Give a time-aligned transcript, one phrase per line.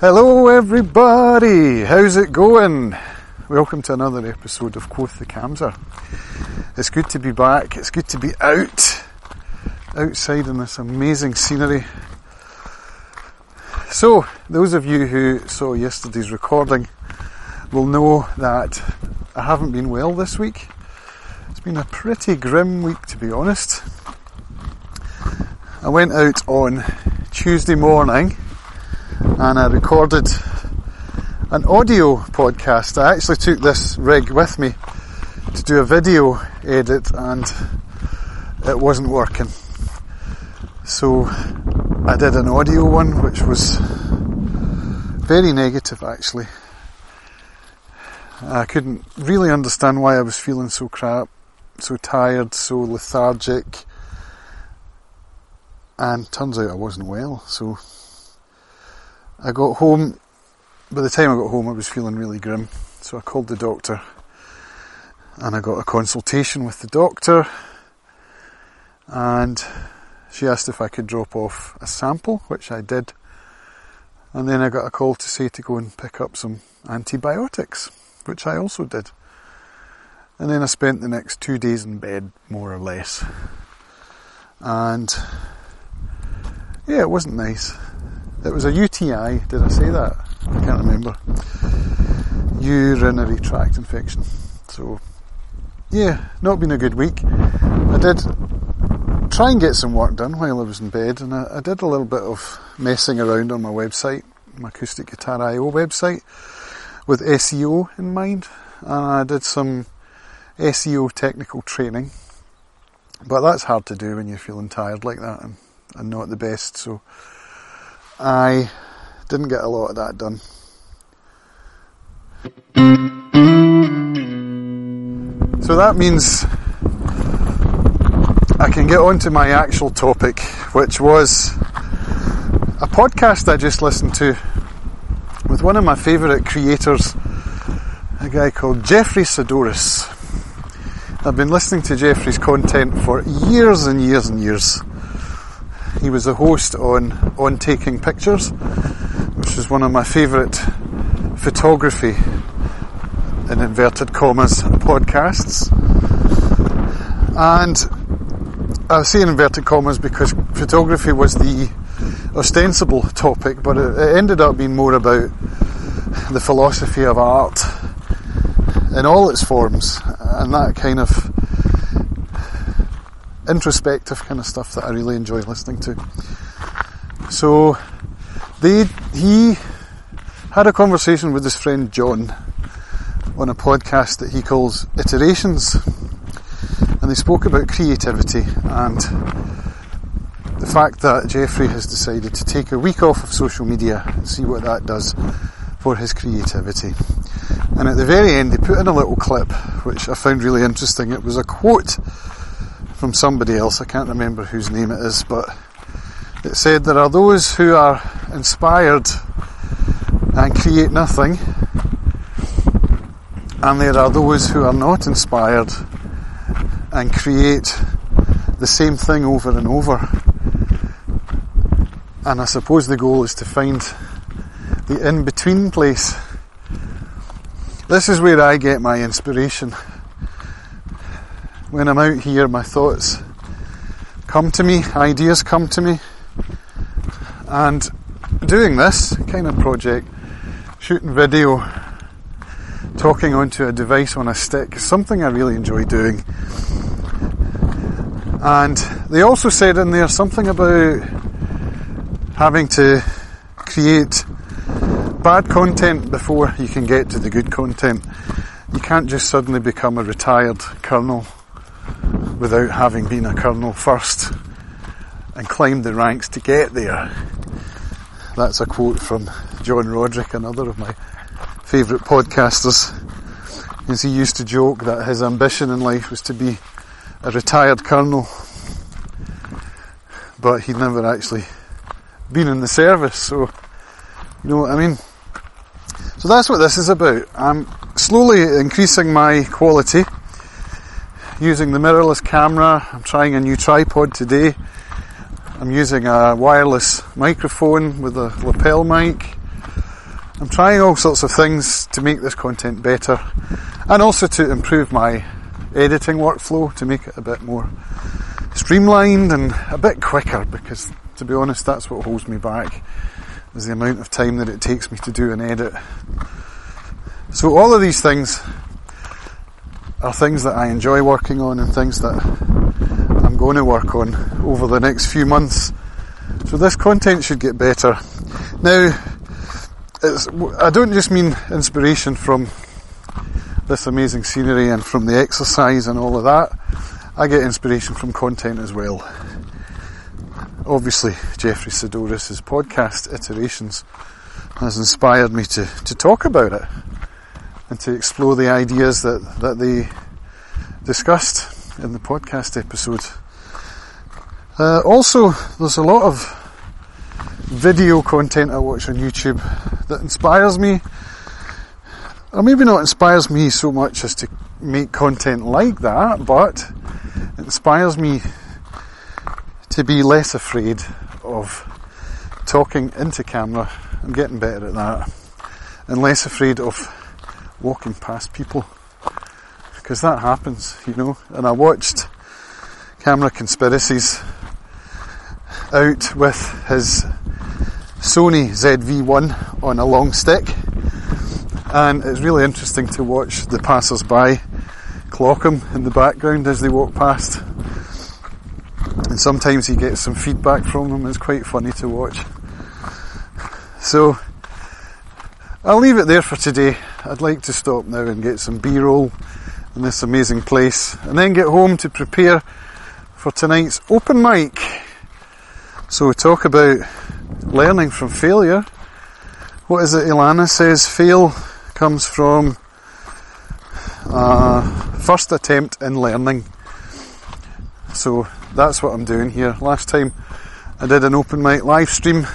[0.00, 1.82] Hello, everybody.
[1.82, 2.94] How's it going?
[3.48, 5.76] Welcome to another episode of Quoth the Camser.
[6.76, 7.76] It's good to be back.
[7.76, 9.02] It's good to be out,
[9.96, 11.84] outside in this amazing scenery.
[13.90, 16.86] So, those of you who saw yesterday's recording
[17.72, 18.80] will know that
[19.34, 20.68] I haven't been well this week.
[21.50, 23.82] It's been a pretty grim week, to be honest.
[25.82, 26.84] I went out on
[27.32, 28.36] Tuesday morning
[29.20, 30.28] and I recorded
[31.50, 33.02] an audio podcast.
[33.02, 34.74] I actually took this rig with me
[35.54, 37.44] to do a video edit and
[38.66, 39.48] it wasn't working.
[40.84, 46.46] So I did an audio one which was very negative actually.
[48.42, 51.28] I couldn't really understand why I was feeling so crap,
[51.78, 53.84] so tired, so lethargic.
[55.98, 57.78] And turns out I wasn't well, so
[59.40, 60.18] I got home,
[60.90, 62.68] by the time I got home I was feeling really grim,
[63.00, 64.00] so I called the doctor
[65.36, 67.46] and I got a consultation with the doctor
[69.06, 69.64] and
[70.32, 73.12] she asked if I could drop off a sample, which I did.
[74.32, 77.92] And then I got a call to say to go and pick up some antibiotics,
[78.24, 79.12] which I also did.
[80.40, 83.24] And then I spent the next two days in bed, more or less.
[84.58, 85.14] And
[86.88, 87.76] yeah, it wasn't nice.
[88.44, 90.16] It was a UTI, did I say that?
[90.46, 91.16] I can't remember.
[92.60, 94.22] Urinary tract infection.
[94.68, 95.00] So,
[95.90, 97.24] yeah, not been a good week.
[97.24, 98.20] I did
[99.32, 101.82] try and get some work done while I was in bed, and I, I did
[101.82, 104.22] a little bit of messing around on my website,
[104.56, 106.22] my Acoustic Guitar IO website,
[107.08, 108.46] with SEO in mind,
[108.82, 109.86] and I did some
[110.58, 112.12] SEO technical training.
[113.26, 115.56] But that's hard to do when you're feeling tired like that and,
[115.96, 117.00] and not the best, so
[118.20, 118.68] I
[119.28, 120.40] didn't get a lot of that done.
[125.62, 126.44] So that means
[128.58, 130.40] I can get on to my actual topic,
[130.72, 131.52] which was
[132.80, 134.36] a podcast I just listened to
[135.48, 137.14] with one of my favourite creators,
[138.20, 140.08] a guy called Jeffery Saddoris.
[141.24, 144.80] I've been listening to Jeffery's content for years and years and years.
[146.00, 150.54] He was a host on On Taking Pictures, which is one of my favourite
[151.36, 152.14] photography,
[153.50, 155.72] in inverted commas, podcasts.
[157.36, 157.76] And
[158.88, 161.68] I say in inverted commas because photography was the
[162.36, 165.30] ostensible topic, but it, it ended up being more about
[166.30, 167.60] the philosophy of art
[168.96, 171.37] in all its forms and that kind of
[173.48, 175.96] introspective kind of stuff that I really enjoy listening to.
[177.30, 177.76] So
[178.60, 179.56] they he
[180.52, 182.34] had a conversation with his friend John
[183.36, 185.76] on a podcast that he calls Iterations,
[187.00, 189.00] and they spoke about creativity and
[190.58, 194.28] the fact that Jeffery has decided to take a week off of social media and
[194.28, 195.14] see what that does
[195.78, 196.92] for his creativity.
[197.78, 199.52] And at the very end, they put in a little clip
[199.84, 201.12] which I found really interesting.
[201.12, 201.98] It was a quote
[202.98, 205.48] from somebody else, I can't remember whose name it is, but
[206.42, 208.02] it said, There are those who are
[208.34, 209.06] inspired
[210.34, 211.38] and create nothing,
[213.62, 215.70] and there are those who are not inspired
[216.90, 217.72] and create
[218.58, 220.00] the same thing over and over.
[222.26, 223.80] And I suppose the goal is to find
[224.88, 226.16] the in between place.
[227.86, 229.72] This is where I get my inspiration
[231.70, 233.18] when I'm out here, my thoughts
[234.26, 235.98] come to me, ideas come to me,
[237.46, 237.86] and
[238.46, 240.08] doing this kind of project,
[240.78, 241.62] shooting video,
[242.96, 246.24] talking onto a device on a stick, is something I really enjoy doing.
[248.40, 248.78] And
[249.10, 251.02] they also said in there something about
[252.36, 253.04] having to
[253.56, 254.24] create
[255.22, 258.06] bad content before you can get to the good content.
[258.72, 261.26] You can't just suddenly become a retired colonel
[262.38, 264.32] without having been a colonel first
[265.34, 267.10] and climbed the ranks to get there.
[268.36, 269.28] That's a quote from
[269.62, 270.92] John Roderick, another of my
[271.64, 272.94] favourite podcasters.
[273.88, 276.58] As he used to joke that his ambition in life was to be
[277.22, 278.28] a retired colonel,
[280.38, 281.44] but he'd never actually
[282.30, 283.50] been in the service, so
[284.44, 284.96] you know what I mean.
[286.18, 287.26] So that's what this is about.
[287.34, 290.04] I'm slowly increasing my quality
[291.40, 292.84] using the mirrorless camera.
[292.92, 294.56] I'm trying a new tripod today.
[295.60, 299.36] I'm using a wireless microphone with a lapel mic.
[300.40, 303.20] I'm trying all sorts of things to make this content better
[303.88, 305.24] and also to improve my
[305.76, 307.70] editing workflow to make it a bit more
[308.54, 312.82] streamlined and a bit quicker because to be honest that's what holds me back
[313.54, 315.72] is the amount of time that it takes me to do an edit.
[317.32, 318.40] So all of these things
[320.00, 322.14] are things that I enjoy working on and things that
[323.24, 324.14] I'm going to work on
[324.44, 325.72] over the next few months.
[326.46, 327.98] So this content should get better.
[328.62, 328.96] Now,
[330.60, 332.46] I don't just mean inspiration from
[333.66, 336.56] this amazing scenery and from the exercise and all of that.
[337.16, 339.02] I get inspiration from content as well.
[340.64, 343.84] Obviously, Jeffery Saddoris' podcast Iterations
[344.56, 346.62] has inspired me to, to talk about it
[347.70, 349.88] and to explore the ideas that, that they
[350.84, 353.00] discussed in the podcast episode.
[354.58, 356.34] Uh, also, there's a lot of
[357.44, 359.38] video content I watch on YouTube
[359.88, 360.80] that inspires me,
[362.32, 364.28] or maybe not inspires me so much as to
[364.60, 366.64] make content like that, but
[367.38, 368.20] inspires me
[369.70, 370.82] to be less afraid
[371.22, 371.64] of
[372.46, 373.70] talking into camera.
[374.02, 375.12] I'm getting better at that,
[375.86, 376.94] and less afraid of
[377.60, 378.64] walking past people
[379.76, 381.16] because that happens, you know.
[381.30, 382.06] And I watched
[383.00, 384.20] Camera Conspiracies
[385.72, 387.04] out with his
[388.00, 390.46] Sony ZV-1 on a long stick,
[391.72, 394.40] and it's really interesting to watch the passers-by
[395.10, 397.42] clock him in the background as they walk past.
[399.08, 401.06] And sometimes he gets some feedback from them.
[401.06, 402.18] It's quite funny to watch.
[403.80, 404.18] So
[405.64, 406.76] I'll leave it there for today.
[407.08, 409.10] I'd like to stop now and get some B-roll
[409.74, 412.40] in this amazing place, and then get home to prepare
[413.16, 414.60] for tonight's open mic.
[415.88, 416.80] So we talk about
[417.44, 418.60] learning from failure.
[419.68, 420.86] What is it Ilana says?
[420.86, 421.30] Fail
[421.72, 422.58] comes from
[424.10, 426.44] uh, first attempt in learning.
[427.94, 429.56] So that's what I'm doing here.
[429.62, 430.12] Last time
[430.78, 432.26] I did an open mic live stream.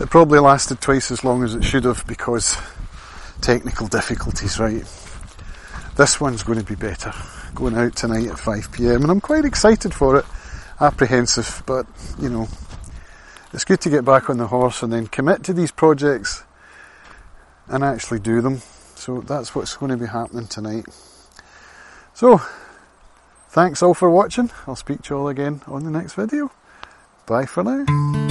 [0.00, 2.56] It probably lasted twice as long as it should have because
[3.40, 4.84] technical difficulties, right?
[5.96, 7.12] This one's going to be better.
[7.54, 10.24] Going out tonight at 5pm and I'm quite excited for it.
[10.80, 11.86] Apprehensive, but
[12.20, 12.48] you know,
[13.52, 16.44] it's good to get back on the horse and then commit to these projects
[17.68, 18.60] and actually do them.
[18.94, 20.86] So that's what's going to be happening tonight.
[22.14, 22.40] So,
[23.48, 24.50] thanks all for watching.
[24.66, 26.50] I'll speak to you all again on the next video.
[27.26, 28.27] Bye for now.